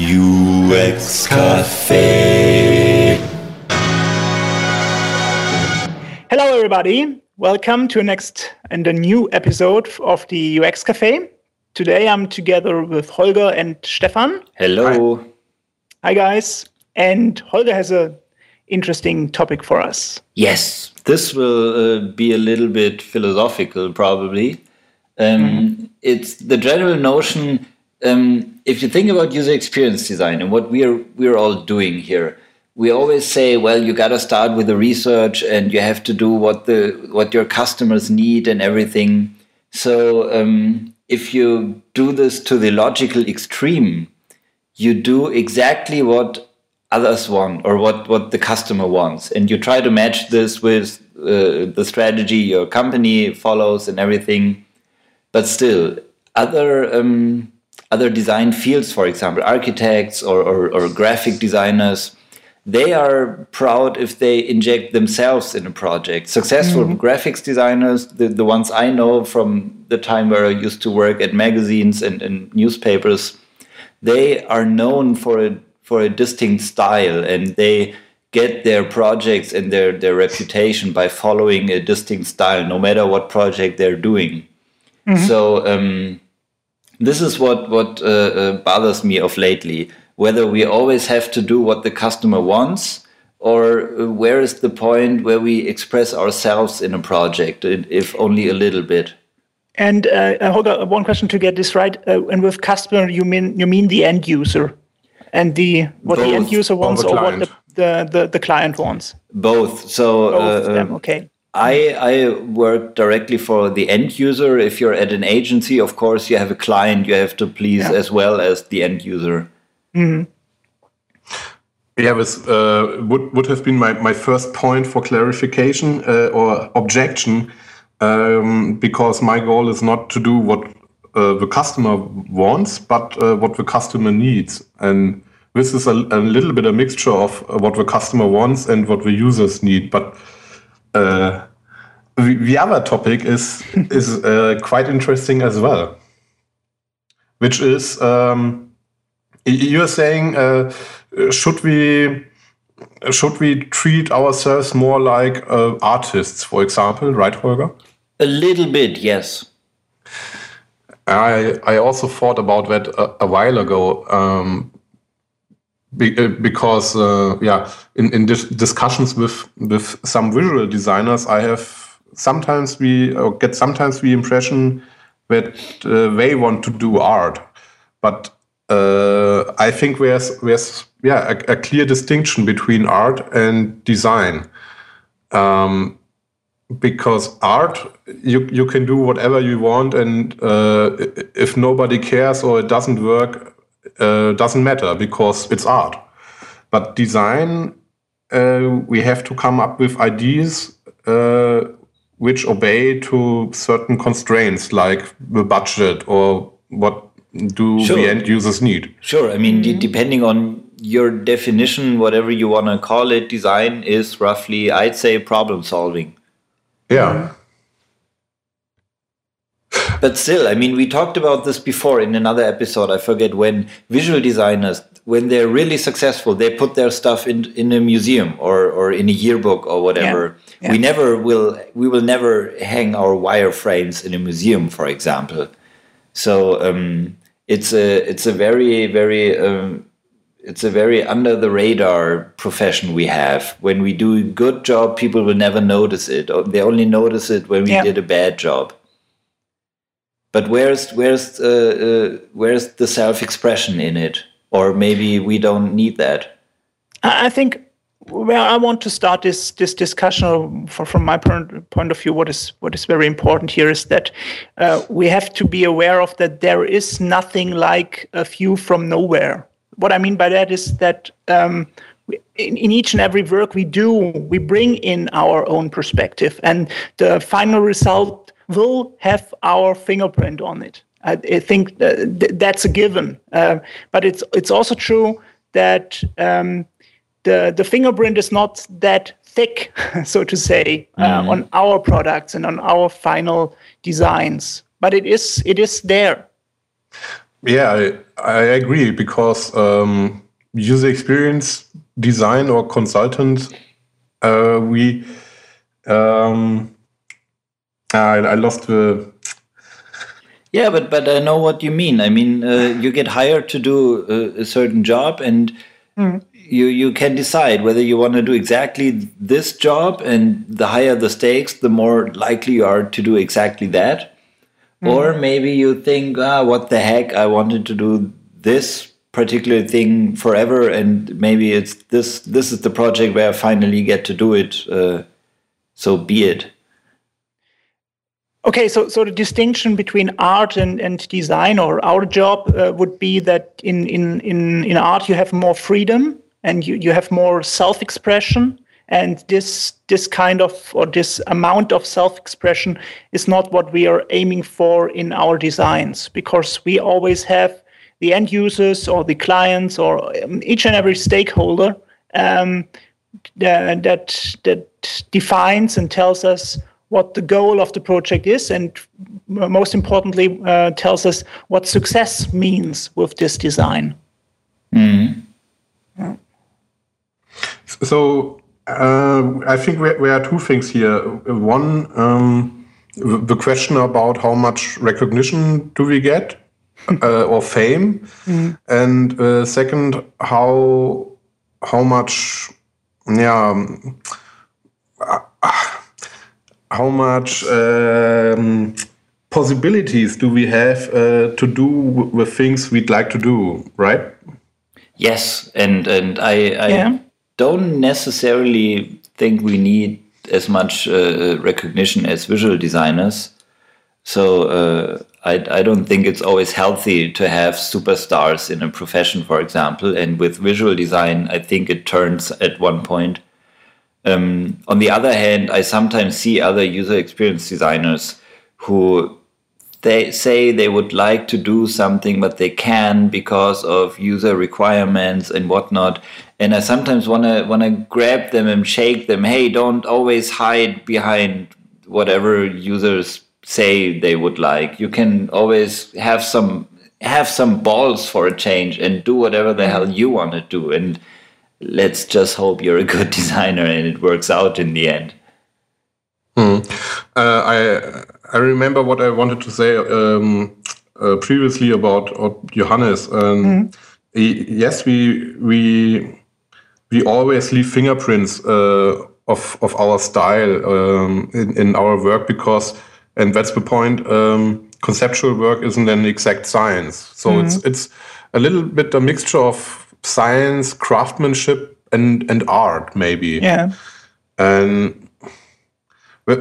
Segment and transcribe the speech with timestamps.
[0.00, 3.18] UX Café.
[6.30, 7.20] Hello, everybody.
[7.36, 11.28] Welcome to a next and a new episode of the UX Café.
[11.74, 14.44] Today I'm together with Holger and Stefan.
[14.56, 15.16] Hello.
[15.16, 15.24] Hi,
[16.04, 16.66] Hi guys.
[16.94, 18.16] And Holger has a
[18.68, 20.20] interesting topic for us.
[20.36, 24.60] Yes, this will uh, be a little bit philosophical, probably.
[25.18, 25.84] Um, mm-hmm.
[26.02, 27.66] It's the general notion.
[28.04, 32.38] Um, if you think about user experience design and what we're we're all doing here,
[32.74, 36.12] we always say, well, you got to start with the research and you have to
[36.12, 39.34] do what the what your customers need and everything.
[39.70, 44.06] So um, if you do this to the logical extreme,
[44.74, 46.44] you do exactly what
[46.90, 49.30] others want or what, what the customer wants.
[49.30, 54.64] And you try to match this with uh, the strategy your company follows and everything.
[55.32, 55.98] But still,
[56.34, 57.52] other um,
[57.90, 62.14] other design fields, for example, architects or, or, or graphic designers,
[62.66, 66.28] they are proud if they inject themselves in a project.
[66.28, 67.00] Successful mm -hmm.
[67.00, 71.22] graphics designers, the, the ones I know from the time where I used to work
[71.22, 73.38] at magazines and, and newspapers,
[74.02, 75.50] they are known for a
[75.88, 77.94] for a distinct style and they
[78.32, 83.30] get their projects and their, their reputation by following a distinct style no matter what
[83.30, 84.46] project they're doing
[85.06, 85.24] mm-hmm.
[85.24, 86.20] so um,
[86.98, 91.40] this is what what uh, uh, bothers me of lately whether we always have to
[91.40, 93.06] do what the customer wants
[93.38, 98.48] or uh, where is the point where we express ourselves in a project if only
[98.48, 99.14] a little bit
[99.78, 101.96] and uh, uh Holger, one question to get this right.
[102.06, 104.76] Uh, and with customer, you mean you mean the end user,
[105.32, 108.76] and the what Both, the end user wants, or what the, the, the, the, client
[108.76, 109.14] wants.
[109.32, 109.88] Both.
[109.88, 110.92] So Both uh, them.
[110.94, 111.30] Okay.
[111.58, 114.58] I, I work directly for the end user.
[114.58, 117.82] If you're at an agency, of course, you have a client you have to please
[117.82, 117.92] yeah.
[117.92, 119.50] as well as the end user.
[119.94, 120.30] Mm-hmm.
[121.98, 126.70] Yeah, this uh, would, would have been my, my first point for clarification uh, or
[126.76, 127.52] objection,
[128.00, 130.64] um, because my goal is not to do what
[131.16, 134.64] uh, the customer wants, but uh, what the customer needs.
[134.78, 135.24] And
[135.54, 139.02] this is a, a, little bit a mixture of what the customer wants and what
[139.02, 139.90] the users need.
[139.90, 140.16] But
[140.94, 141.47] uh,
[142.18, 145.96] the, the, other topic is is uh, quite interesting as well,
[147.38, 148.72] which is um,
[149.44, 150.70] you're saying uh,
[151.30, 152.24] should we
[153.10, 157.70] should we treat ourselves more like uh, artists, for example, right, Holger?
[158.20, 159.44] A little bit, yes.
[161.06, 164.04] I I also thought about that a, a while ago.
[164.10, 164.72] Um,
[166.00, 171.87] uh, because uh, yeah, in in dis discussions with with some visual designers, I have
[172.14, 174.82] sometimes we get sometimes the impression
[175.28, 175.54] that
[175.84, 177.40] uh, they want to do art,
[178.00, 178.30] but
[178.68, 184.48] uh, I think there's there's yeah a, a, clear distinction between art and design.
[185.32, 185.98] Um,
[186.78, 187.78] because art
[188.22, 190.94] you you can do whatever you want and uh,
[191.34, 193.56] if nobody cares or it doesn't work
[194.00, 195.96] uh, doesn't matter because it's art
[196.70, 197.74] but design
[198.32, 200.76] uh, we have to come up with ideas
[201.06, 201.60] uh,
[202.18, 207.04] which obey to certain constraints like the budget or what
[207.54, 207.96] do sure.
[207.96, 209.78] the end users need sure i mean mm-hmm.
[209.78, 215.18] depending on your definition whatever you want to call it design is roughly i'd say
[215.18, 216.14] problem solving
[216.88, 217.34] yeah.
[220.00, 222.90] But still, I mean, we talked about this before in another episode.
[222.90, 227.72] I forget when visual designers, when they're really successful, they put their stuff in in
[227.72, 230.36] a museum or or in a yearbook or whatever.
[230.36, 230.47] Yeah.
[230.60, 230.72] Yeah.
[230.72, 231.60] We never will.
[231.74, 235.48] We will never hang our wireframes in a museum, for example.
[236.12, 239.86] So um, it's a it's a very very um,
[240.40, 243.56] it's a very under the radar profession we have.
[243.60, 246.30] When we do a good job, people will never notice it.
[246.46, 247.82] They only notice it when we yeah.
[247.82, 248.72] did a bad job.
[250.32, 254.24] But where's where's uh, uh, where's the self expression in it?
[254.50, 256.38] Or maybe we don't need that.
[257.02, 257.67] I think
[258.10, 262.28] where I want to start this this discussion from, from my point of view, what
[262.28, 264.10] is what is very important here is that
[264.58, 268.88] uh, we have to be aware of that there is nothing like a view from
[268.88, 271.66] nowhere what I mean by that is that um,
[272.34, 276.68] in, in, each and every work we do, we bring in our own perspective, and
[276.96, 280.82] the final result will have our fingerprint on it.
[281.04, 283.18] I, I think th- that's a given.
[283.32, 283.58] Uh,
[283.92, 285.20] but it's it's also true
[285.52, 286.66] that um,
[287.28, 289.72] the the fingerprint is not that thick,
[290.04, 291.28] so to say, uh, mm-hmm.
[291.28, 294.62] on our products and on our final designs.
[294.80, 296.26] But it is it is there.
[297.46, 300.22] Yeah, I, I agree because um,
[300.54, 301.66] user experience
[302.00, 303.54] design or consultant,
[304.22, 305.04] uh, we
[305.86, 306.74] um,
[307.92, 309.12] I, I lost the.
[310.52, 312.00] Yeah, but but I know what you mean.
[312.00, 315.52] I mean, uh, you get hired to do a, a certain job, and
[315.96, 316.22] mm.
[316.50, 318.90] You you can decide whether you want to do exactly
[319.20, 323.66] this job, and the higher the stakes, the more likely you are to do exactly
[323.68, 324.14] that.
[324.82, 324.94] Mm.
[324.94, 327.12] Or maybe you think, ah, what the heck?
[327.12, 332.20] I wanted to do this particular thing forever, and maybe it's this.
[332.20, 334.66] This is the project where I finally get to do it.
[334.68, 335.02] Uh,
[335.74, 336.50] so be it.
[338.44, 342.98] Okay, so so the distinction between art and, and design or our job uh, would
[342.98, 347.10] be that in, in, in, in art you have more freedom and you, you have
[347.10, 348.58] more self-expression
[348.90, 352.78] and this this kind of or this amount of self-expression
[353.12, 357.62] is not what we are aiming for in our designs because we always have
[358.00, 361.76] the end users or the clients or um, each and every stakeholder
[362.14, 362.64] um,
[363.36, 366.58] that that defines and tells us
[366.88, 368.72] what the goal of the project is, and
[369.26, 373.94] most importantly, uh, tells us what success means with this design.
[374.74, 375.22] Mm.
[375.98, 376.16] Yeah.
[377.66, 381.00] So uh, I think there are two things here.
[381.26, 386.36] One, um, the question about how much recognition do we get
[387.02, 388.58] uh, or fame, mm.
[388.68, 391.06] and uh, second, how
[391.62, 392.50] how much
[393.06, 393.50] yeah.
[393.50, 394.00] Um,
[396.70, 398.74] how much um,
[399.30, 404.00] possibilities do we have uh, to do the things we'd like to do, right?
[404.96, 406.98] Yes, and and I, I yeah.
[407.38, 413.30] Don't necessarily think we need as much uh, recognition as visual designers.
[414.04, 419.24] So uh, I, I don't think it's always healthy to have superstars in a profession,
[419.24, 419.96] for example.
[419.96, 423.20] And with visual design, I think it turns at one point
[424.04, 428.20] um, on the other hand, I sometimes see other user experience designers
[428.56, 429.17] who
[429.82, 435.30] they say they would like to do something, but they can because of user requirements
[435.30, 436.02] and whatnot.
[436.40, 439.24] And I sometimes want to want to grab them and shake them.
[439.24, 441.48] Hey, don't always hide behind
[441.86, 444.80] whatever users say they would like.
[444.80, 446.68] You can always have some
[447.00, 450.72] have some balls for a change and do whatever the hell you want to do.
[450.72, 450.98] And
[451.60, 455.14] let's just hope you're a good designer and it works out in the end.
[456.36, 456.58] Hmm.
[457.16, 460.54] Uh, I I remember what I wanted to say um,
[461.00, 462.14] uh, previously about,
[462.50, 463.10] Johannes.
[463.12, 463.76] Um, mm.
[464.14, 466.22] he, yes, we we
[466.90, 472.74] we always leave fingerprints uh, of of our style um, in, in our work because,
[473.16, 474.06] and that's the point.
[474.06, 477.44] Um, conceptual work isn't an exact science, so mm.
[477.44, 477.88] it's it's
[478.34, 483.40] a little bit a mixture of science, craftsmanship, and and art maybe.
[483.42, 483.72] Yeah.
[484.38, 485.07] And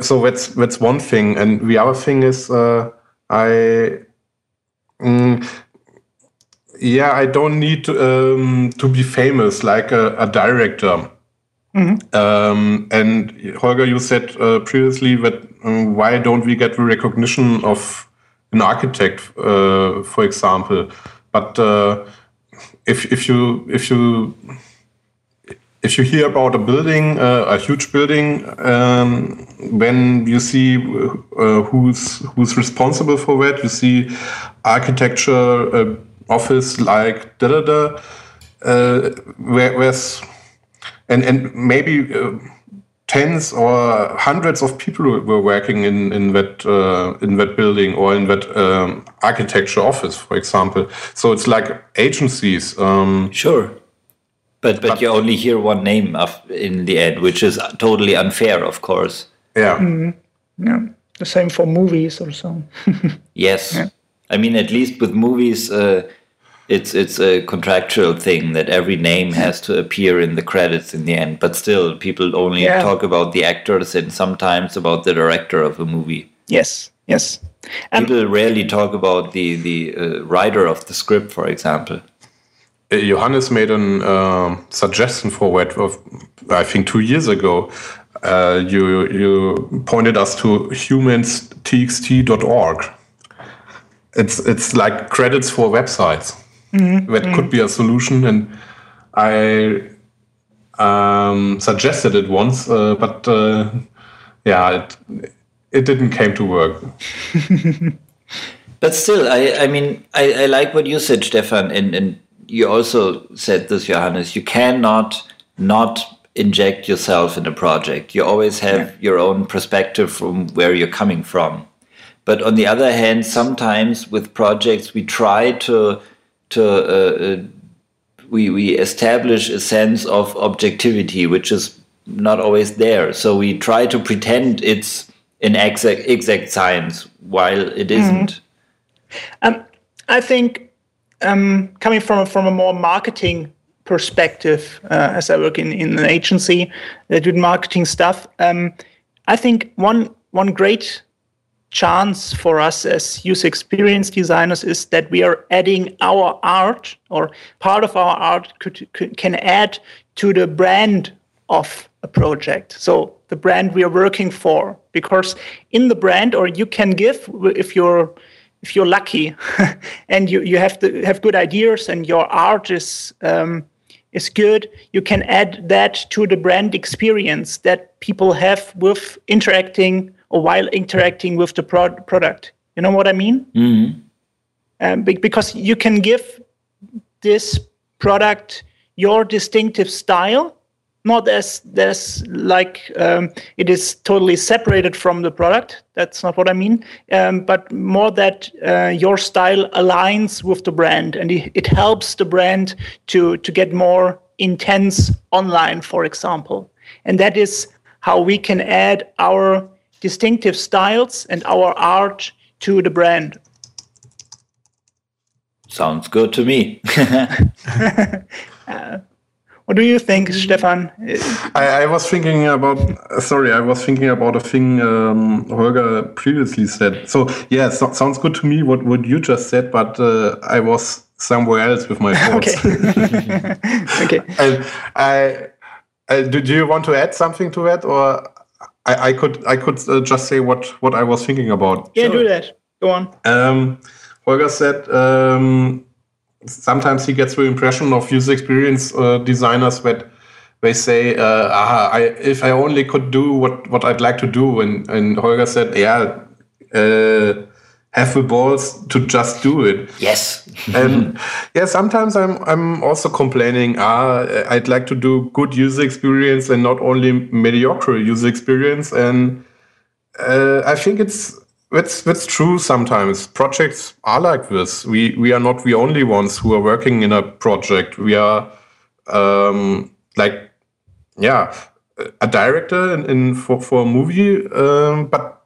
[0.01, 2.91] so that's that's one thing, and the other thing is uh,
[3.29, 3.99] I.
[4.99, 5.47] Mm,
[6.79, 11.09] yeah, I don't need to, um, to be famous like a, a director.
[11.75, 12.15] Mm-hmm.
[12.15, 17.63] Um, and Holger, you said uh, previously that um, why don't we get the recognition
[17.63, 18.07] of
[18.51, 20.89] an architect, uh, for example?
[21.31, 22.05] But uh,
[22.85, 24.35] if if you if you
[25.87, 31.61] if you hear about a building, uh, a huge building, um, when you see uh,
[31.69, 34.09] who's who's responsible for that, you see
[34.65, 35.95] architecture uh,
[36.29, 37.81] office like da da da,
[38.63, 40.21] uh, where, where's
[41.07, 42.31] and and maybe uh,
[43.07, 48.13] tens or hundreds of people were working in in that uh, in that building or
[48.13, 50.89] in that um, architecture office, for example.
[51.13, 52.77] So it's like agencies.
[52.77, 53.71] Um, sure.
[54.67, 58.17] But, but, but you only hear one name of, in the end, which is totally
[58.17, 59.27] unfair, of course.
[59.55, 59.77] Yeah.
[59.79, 60.67] Mm-hmm.
[60.67, 60.79] Yeah.
[61.19, 62.61] The same for movies or so.
[63.33, 63.73] yes.
[63.73, 63.87] Yeah.
[64.29, 66.01] I mean, at least with movies, uh,
[66.67, 71.05] it's it's a contractual thing that every name has to appear in the credits in
[71.05, 71.39] the end.
[71.39, 72.81] But still, people only yeah.
[72.81, 76.29] talk about the actors and sometimes about the director of a movie.
[76.47, 77.39] Yes, yes.
[77.93, 82.01] Um, people rarely talk about the the uh, writer of the script, for example.
[82.89, 85.99] Uh, Johannes made a uh, suggestion for that of
[86.49, 87.71] I think two years ago.
[88.23, 92.85] Uh, you you pointed us to humanstxt.org.
[94.15, 96.41] It's it's like credits for websites.
[96.73, 97.13] Mm-hmm.
[97.13, 98.57] That could be a solution, and
[99.13, 99.89] I
[100.79, 103.69] um, suggested it once, uh, but uh,
[104.45, 104.97] yeah, it
[105.71, 106.83] it didn't came to work.
[108.79, 112.67] But still, I, I mean, I, I like what you said, Stefan, and, and you
[112.67, 114.35] also said this, Johannes.
[114.35, 118.13] You cannot not inject yourself in a project.
[118.13, 118.95] You always have yeah.
[118.99, 121.67] your own perspective from where you're coming from.
[122.25, 126.01] But on the other hand, sometimes with projects, we try to
[126.49, 127.43] to uh, uh,
[128.29, 133.13] we we establish a sense of objectivity, which is not always there.
[133.13, 135.11] So we try to pretend it's
[135.41, 138.03] an exact exact science while it mm-hmm.
[138.03, 138.29] isn't.
[138.29, 138.41] Mm
[139.41, 139.63] um,
[140.09, 140.66] I think
[141.21, 143.51] um, coming from from a more marketing
[143.85, 146.71] perspective, uh, as I work in, in an agency
[147.07, 148.73] that do marketing stuff, um,
[149.27, 151.03] I think one one great
[151.69, 157.29] chance for us as user experience designers is that we are adding our art or
[157.59, 159.77] part of our art could, could, can add
[160.15, 161.11] to the brand
[161.49, 162.71] of a project.
[162.73, 165.35] So the brand we are working for, because
[165.71, 168.13] in the brand, or you can give if you're
[168.61, 169.35] if you're lucky
[170.09, 173.65] and you, you have to have good ideas and your art is um,
[174.13, 180.13] is good, you can add that to the brand experience that people have with interacting
[180.29, 182.51] or while interacting with the pro- product.
[182.75, 183.45] You know what I mean?
[183.55, 183.99] Mm-hmm.
[184.79, 186.41] Um, because you can give
[187.21, 187.59] this
[187.99, 188.63] product
[188.95, 190.56] your distinctive style
[191.07, 195.83] not as as like um, it is totally separated from the product.
[195.93, 196.85] That's not what I mean.
[197.11, 202.15] Um, but more that uh, your style aligns with the brand, and it, it helps
[202.15, 202.75] the brand
[203.07, 206.71] to to get more intense online, for example.
[207.05, 207.67] And that is
[208.01, 209.67] how we can add our
[210.01, 213.37] distinctive styles and our art to the brand.
[215.69, 216.81] Sounds good to me.
[218.67, 218.99] uh,
[219.67, 220.89] what do you think, Stefan?
[221.53, 222.79] I, I, was thinking about.
[223.21, 227.09] Sorry, I was thinking about a thing um, Holger previously said.
[227.09, 230.61] So yeah, so, sounds good to me what what you just said, but uh, I
[230.61, 232.65] was somewhere else with my thoughts.
[232.65, 233.57] okay.
[234.03, 234.21] okay.
[234.39, 235.47] and I,
[236.07, 238.25] I, do, do you want to add something to that, or
[238.85, 241.91] I, I could I could uh, just say what what I was thinking about.
[241.93, 242.57] Yeah, do that.
[242.81, 243.13] Go on.
[243.25, 243.81] Um,
[244.23, 244.89] Holger said.
[244.89, 245.86] Um,
[246.49, 250.07] sometimes he gets the impression of user experience uh, designers that
[250.61, 254.27] they say, uh, ah, I, if I only could do what, what I'd like to
[254.27, 254.61] do.
[254.61, 256.19] And, and Holger said, yeah,
[256.73, 257.33] uh,
[257.91, 259.89] have the balls to just do it.
[259.99, 260.47] Yes.
[260.75, 261.19] and
[261.55, 266.63] yeah, sometimes I'm, I'm also complaining, ah, I'd like to do good user experience and
[266.63, 268.91] not only mediocre user experience.
[268.91, 269.45] And
[270.19, 271.39] uh, I think it's
[271.71, 273.27] that's that's true sometimes.
[273.27, 274.85] Projects are like this.
[274.85, 277.97] We we are not the only ones who are working in a project.
[277.97, 278.49] We are
[279.07, 280.51] um, like
[281.17, 281.53] yeah
[282.21, 285.37] a director in, in for, for a movie um, but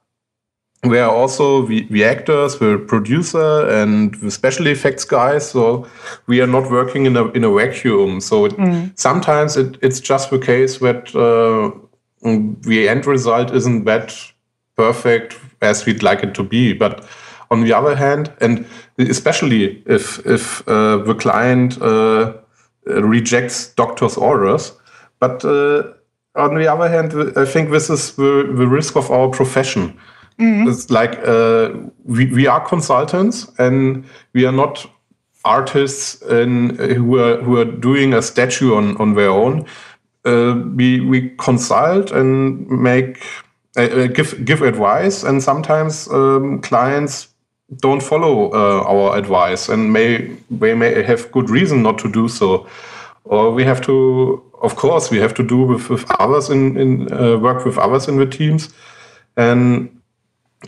[0.84, 5.50] we are also the, the actors the producer and the special effects guys.
[5.50, 5.88] So
[6.28, 8.20] we are not working in a in a vacuum.
[8.20, 8.92] So it, mm.
[8.98, 11.78] sometimes it, it's just the case that uh,
[12.24, 14.16] the end result isn't that
[14.76, 16.74] perfect as we'd like it to be.
[16.74, 17.06] But
[17.50, 18.66] on the other hand, and
[18.98, 22.34] especially if if uh, the client uh,
[22.86, 24.74] rejects doctor's orders,
[25.20, 25.84] but uh,
[26.36, 29.98] on the other hand, I think this is the, the risk of our profession.
[30.40, 30.70] Mm-hmm.
[30.70, 31.72] It's like uh,
[32.06, 34.90] we, we are consultants and we are not
[35.44, 39.66] artists in, who are who are doing a statue on on their own.
[40.26, 43.24] Uh, we we consult and make
[43.78, 47.30] uh, give give advice, and sometimes um, clients
[47.78, 52.28] don't follow uh, our advice, and may they may have good reason not to do
[52.28, 52.68] so.
[53.24, 57.14] Or we have to, of course, we have to do with, with others in in
[57.14, 58.70] uh, work with others in the teams,
[59.38, 59.90] and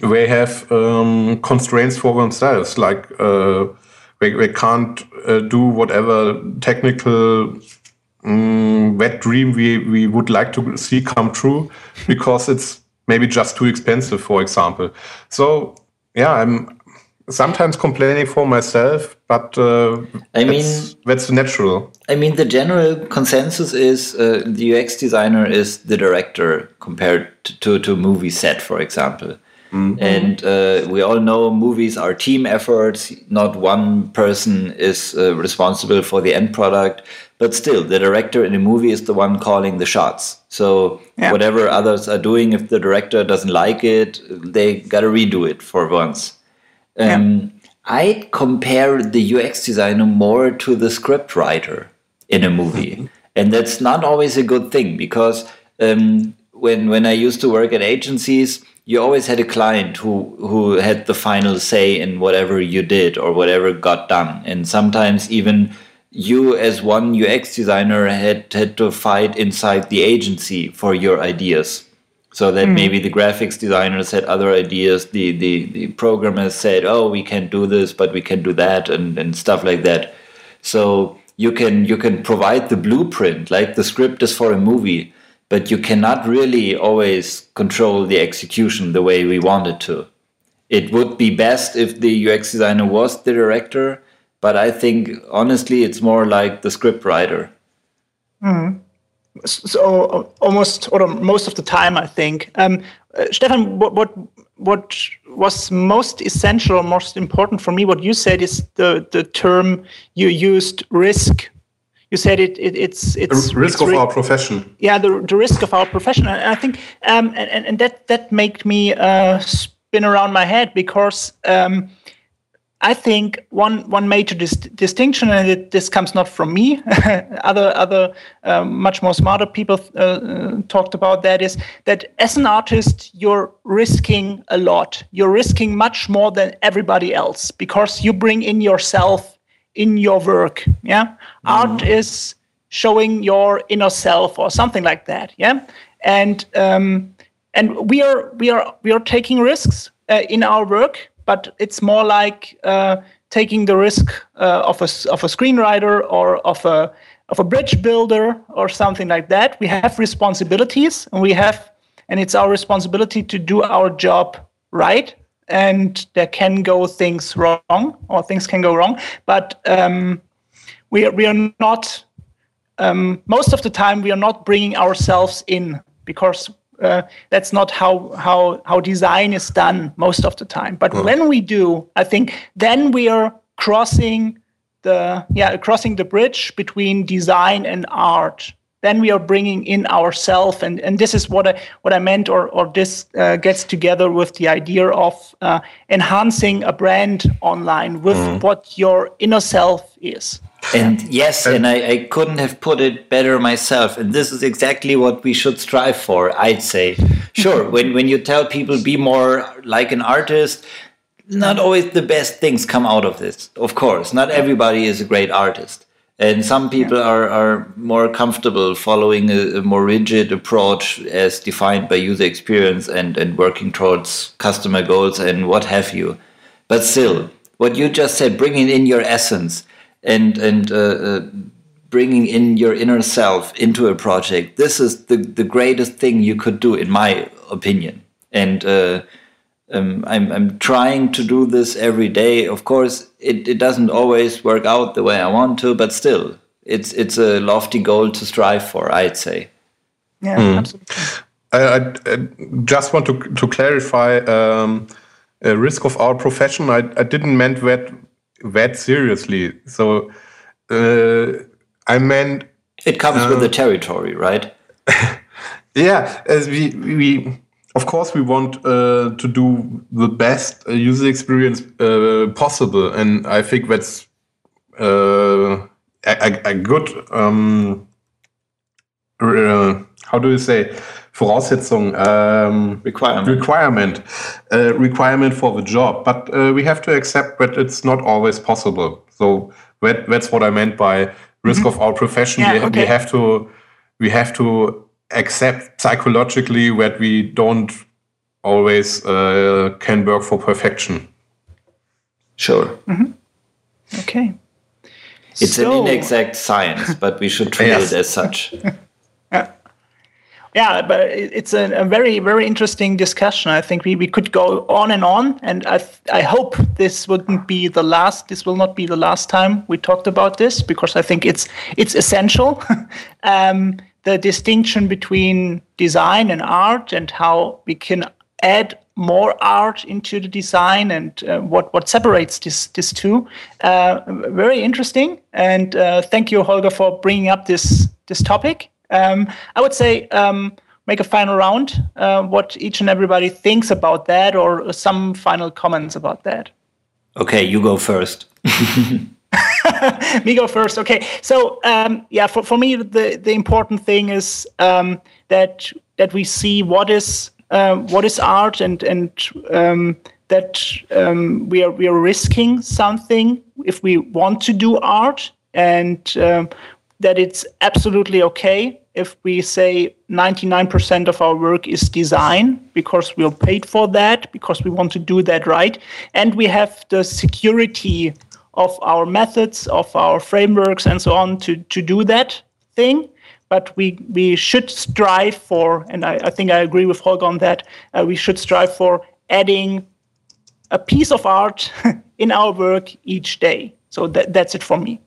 [0.01, 3.65] they have um, constraints for themselves, like uh,
[4.19, 7.55] they, can't uh, do whatever technical
[8.23, 11.69] um, wet dream we, we would like to see come true
[12.07, 14.89] because it's maybe just too expensive, for example.
[15.29, 15.75] So
[16.15, 16.79] yeah, I'm
[17.29, 20.01] sometimes complaining for myself, but uh,
[20.33, 20.65] I mean
[21.05, 21.91] that's natural.
[22.09, 27.29] I mean, the general consensus is uh, the UX designer is the director compared
[27.61, 29.37] to to a movie set, for example.
[29.71, 30.15] Mm -hmm.
[30.15, 33.13] And uh, we all know movies are team efforts.
[33.27, 37.01] Not one person is uh, responsible for the end product
[37.43, 41.29] but still the director in a movie is the one calling the shots so yeah.
[41.29, 45.89] whatever others are doing if the director doesn't like it they gotta redo it for
[45.89, 46.37] once
[46.97, 47.69] um, yeah.
[47.83, 51.91] i compare the ux designer more to the script writer
[52.29, 53.05] in a movie mm-hmm.
[53.35, 55.43] and that's not always a good thing because
[55.81, 60.13] um, when when i used to work at agencies you always had a client who
[60.39, 65.31] who had the final say in whatever you did or whatever got done, and sometimes
[65.31, 65.73] even
[66.13, 71.85] you as one UX designer had had to fight inside the agency for your ideas.
[72.33, 72.73] So that mm.
[72.73, 77.47] maybe the graphics designers had other ideas, the, the, the programmers said, oh, we can
[77.47, 80.15] do this, but we can do that and, and stuff like that.
[80.63, 85.13] So you can you can provide the blueprint, like the script is for a movie,
[85.49, 90.07] but you cannot really always control the execution the way we wanted to.
[90.69, 94.01] It would be best if the UX designer was the director,
[94.43, 97.49] but I think honestly, it's more like the script writer.
[98.43, 98.81] Mm.
[99.45, 102.51] So almost or most of the time, I think.
[102.55, 102.83] Um,
[103.17, 104.11] uh, Stefan, what, what
[104.57, 109.23] what was most essential or most important for me, what you said is the the
[109.23, 109.83] term
[110.15, 111.49] you used, risk.
[112.11, 114.75] You said it, it it's it's risk it's of our profession.
[114.79, 118.31] Yeah, the, the risk of our profession, and I think um, and and that that
[118.31, 121.31] made me uh, spin around my head because.
[121.45, 121.89] Um,
[122.83, 126.83] I think one one major dis- distinction, and it, this comes not from me,
[127.43, 128.13] other other
[128.43, 133.09] um, much more smarter people uh, uh, talked about that is that as an artist
[133.13, 135.01] you're risking a lot.
[135.11, 139.39] You're risking much more than everybody else because you bring in yourself
[139.75, 140.65] in your work.
[140.83, 141.47] Yeah, mm-hmm.
[141.47, 142.35] art is
[142.67, 145.33] showing your inner self or something like that.
[145.37, 145.65] Yeah,
[146.01, 147.15] and um,
[147.53, 151.81] and we are we are we are taking risks uh, in our work but it's
[151.81, 152.97] more like uh,
[153.29, 156.93] taking the risk uh, of a of a screenwriter or of a
[157.29, 159.59] of a bridge builder or something like that.
[159.59, 161.71] We have responsibilities, and we have,
[162.09, 164.37] and it's our responsibility to do our job
[164.71, 165.15] right.
[165.47, 170.21] And there can go things wrong, or things can go wrong, but um,
[170.89, 172.05] we are, we are not.
[172.79, 176.49] Um, most of the time, we are not bringing ourselves in because
[176.81, 180.75] uh, that's not how how how design is done most of the time.
[180.75, 181.03] But mm.
[181.03, 184.39] when we do, I think then we are crossing
[184.81, 188.53] the yeah crossing the bridge between design and art.
[188.81, 192.27] Then we are bringing in ourself, and, and this is what I what I meant,
[192.27, 198.01] or or this uh, gets together with the idea of uh, enhancing a brand online
[198.01, 198.43] with mm.
[198.43, 200.41] what your inner self is.
[200.73, 203.97] And yes, and I, I, couldn't have put it better myself.
[203.97, 206.97] And this is exactly what we should strive for, I'd say.
[207.33, 210.65] Sure, when, when you tell people be more like an artist,
[211.27, 213.49] not always the best things come out of this.
[213.55, 215.85] Of course, not everybody is a great artist.
[216.19, 221.89] And some people are, are more comfortable following a, a more rigid approach as defined
[221.89, 226.17] by user experience and, and working towards customer goals and what have you.
[226.67, 229.65] But still, what you just said, bringing in your essence,
[230.03, 231.27] and and uh, uh,
[231.89, 234.57] bringing in your inner self into a project.
[234.57, 238.03] This is the the greatest thing you could do, in my opinion.
[238.31, 239.03] And uh,
[239.71, 242.47] um, I'm I'm trying to do this every day.
[242.47, 246.37] Of course, it, it doesn't always work out the way I want to, but still,
[246.63, 248.91] it's it's a lofty goal to strive for.
[248.91, 249.49] I'd say.
[250.21, 250.57] Yeah, mm.
[250.57, 250.95] absolutely.
[251.51, 252.27] I, I,
[252.65, 254.17] just want to to clarify.
[254.19, 254.87] Um,
[255.51, 256.69] risk of our profession.
[256.69, 257.93] I, I didn't meant that
[258.43, 259.53] that seriously.
[259.65, 260.11] So
[260.69, 261.43] uh,
[261.87, 262.45] I meant
[262.85, 264.53] it comes with the uh, territory, right?
[265.75, 267.39] yeah, as we we
[267.75, 273.25] of course we want uh, to do the best uh, user experience uh, possible, and
[273.27, 274.07] I think that's
[274.79, 275.67] uh,
[276.05, 277.87] a, a, good um,
[279.19, 280.75] how do you say
[281.13, 284.01] Voraussetzung, um, requirement, requirement,
[284.51, 286.03] uh, requirement for the job.
[286.03, 289.03] But uh, we have to accept that it's not always possible.
[289.09, 291.09] So that, that's what I meant by
[291.43, 291.67] risk mm -hmm.
[291.67, 292.43] of our profession.
[292.43, 292.81] Yeah, we, okay.
[292.81, 293.49] we have to
[293.99, 294.43] we have to
[295.09, 297.71] accept psychologically that we don't
[298.41, 301.07] always uh, can work for perfection.
[302.35, 302.67] Sure.
[302.85, 303.13] Mm -hmm.
[303.99, 304.33] Okay.
[305.39, 307.91] It's so, an inexact science, but we should treat yes.
[307.91, 308.53] it as such.
[309.31, 309.47] yeah,
[310.53, 313.51] but it's a, a, very, very interesting discussion.
[313.51, 317.47] I think we, we could go on and on, and I, I hope this wouldn't
[317.47, 318.27] be the last.
[318.27, 321.47] This will not be the last time we talked about this because I think it's
[321.75, 322.61] it's essential.
[323.23, 328.05] um, the distinction between design and art, and how we can
[328.43, 333.27] add more art into the design, and uh, what what separates this this two.
[333.61, 338.69] Uh, very interesting, and uh, thank you, Holger, for bringing up this this topic.
[338.93, 340.53] Um, I would say um,
[340.87, 341.83] make a final round.
[341.95, 346.49] Uh, what each and everybody thinks about that, or some final comments about that.
[347.17, 348.25] Okay, you go first.
[350.25, 350.77] me go first.
[350.77, 356.13] Okay, so um, yeah, for, for me the the important thing is um, that that
[356.13, 359.11] we see what is um, what is art and and
[359.51, 365.31] um, that um, we are we are risking something if we want to do art
[365.53, 366.49] and um,
[366.99, 373.31] that it's absolutely okay if we say 99% of our work is design because we're
[373.31, 375.79] paid for that because we want to do that right
[376.13, 378.13] and we have the security
[378.53, 382.39] of our methods of our frameworks and so on to to do that
[382.75, 383.09] thing
[383.49, 387.39] but we we should strive for and i, I think i agree with holger on
[387.39, 389.01] that uh, we should strive for
[389.31, 389.87] adding
[390.73, 391.71] a piece of art
[392.17, 393.73] in our work each day.
[393.89, 394.99] So that, that's it for me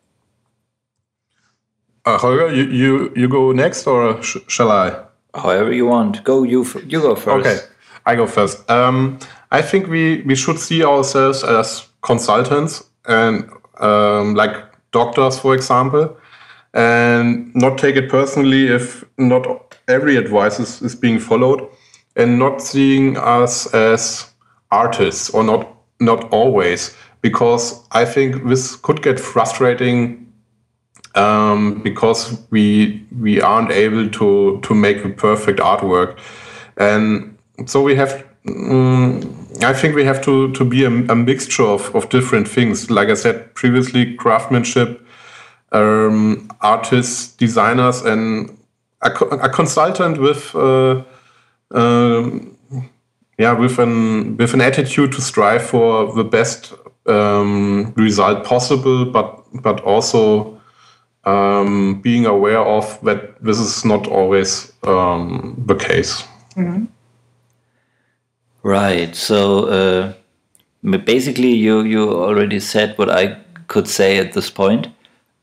[2.07, 4.97] uh, Holger, you, you, you go next or sh shall I?
[5.35, 6.25] However you want.
[6.25, 6.65] Go you.
[6.87, 7.47] You go first.
[7.47, 7.59] Okay,
[8.07, 8.69] I go first.
[8.71, 9.19] Um,
[9.51, 14.57] I think we we should see ourselves as consultants and um, like
[14.93, 16.17] doctors, for example,
[16.73, 21.69] and not take it personally if not every advice is, is being followed,
[22.17, 24.31] and not seeing us as
[24.71, 30.26] artists or not not always because I think this could get frustrating
[31.17, 36.19] um, because we we aren't able to to make a perfect artwork,
[36.77, 38.25] and so we have.
[38.49, 42.91] Um, I think we have to to be a, a, mixture of, of different things.
[42.91, 45.05] Like I said previously, craftsmanship,
[45.73, 48.57] um, artists, designers, and
[49.03, 50.55] a, a consultant with.
[50.55, 51.03] Uh,
[51.73, 52.57] um,
[53.39, 56.73] yeah, with an with an attitude to strive for the best
[57.07, 60.56] um, result possible, but but also
[61.27, 66.23] um, being aware of that this is not always um, the case.
[66.55, 66.85] Mm-hmm.
[68.63, 69.15] Right.
[69.15, 70.13] So uh,
[71.05, 74.89] basically, you you already said what I could say at this point.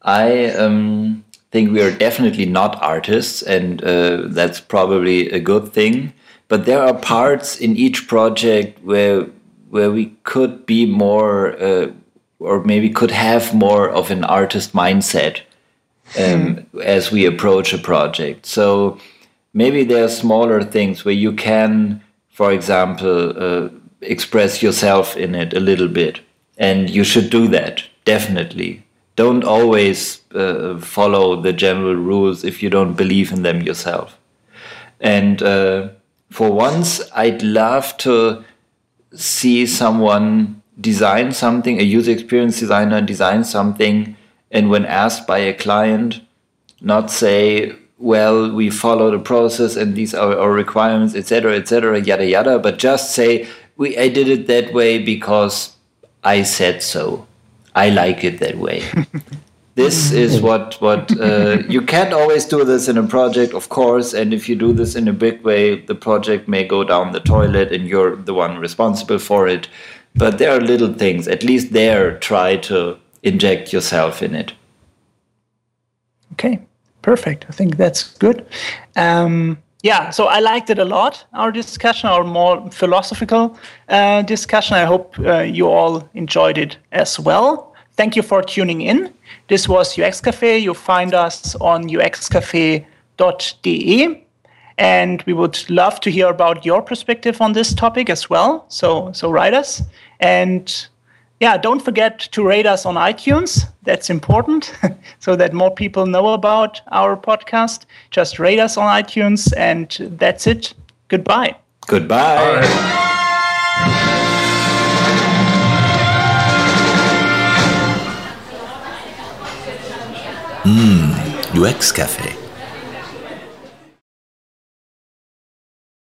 [0.01, 6.13] I um, think we are definitely not artists, and uh, that's probably a good thing.
[6.47, 9.27] But there are parts in each project where
[9.69, 11.87] where we could be more, uh,
[12.39, 15.41] or maybe could have more of an artist mindset
[16.19, 18.45] um, as we approach a project.
[18.45, 18.99] So
[19.53, 23.69] maybe there are smaller things where you can, for example, uh,
[24.01, 26.21] express yourself in it a little bit,
[26.57, 28.83] and you should do that definitely.
[29.15, 34.17] Don't always uh, follow the general rules if you don't believe in them yourself.
[34.99, 35.89] And uh,
[36.31, 38.43] for once, I'd love to
[39.13, 44.17] see someone design something, a user experience designer design something
[44.53, 46.21] and when asked by a client,
[46.79, 52.25] not say, well, we follow the process and these are our requirements, etc., etc., yada
[52.25, 55.75] yada, but just say, we I did it that way because
[56.23, 57.27] I said so.
[57.75, 58.83] I like it that way.
[59.75, 64.13] this is what what uh, you can't always do this in a project, of course.
[64.13, 67.19] And if you do this in a big way, the project may go down the
[67.19, 69.67] toilet, and you're the one responsible for it.
[70.15, 71.27] But there are little things.
[71.27, 74.53] At least there, try to inject yourself in it.
[76.33, 76.59] Okay,
[77.01, 77.45] perfect.
[77.49, 78.45] I think that's good.
[78.95, 83.57] Um, yeah, so I liked it a lot, our discussion, our more philosophical
[83.89, 84.77] uh, discussion.
[84.77, 87.75] I hope uh, you all enjoyed it as well.
[87.97, 89.13] Thank you for tuning in.
[89.49, 90.57] This was UX Cafe.
[90.57, 92.85] You find us on uxcafe.de.
[94.79, 98.65] And we would love to hear about your perspective on this topic as well.
[98.69, 99.83] So, so write us.
[100.19, 100.87] And
[101.39, 103.65] yeah, don't forget to rate us on iTunes.
[103.83, 104.73] That's important
[105.19, 107.85] so that more people know about our podcast.
[108.11, 110.73] Just rate us on iTunes, and that's it.
[111.09, 111.55] Goodbye.
[111.87, 112.61] Goodbye.
[120.63, 122.42] Mmm, UX Cafe.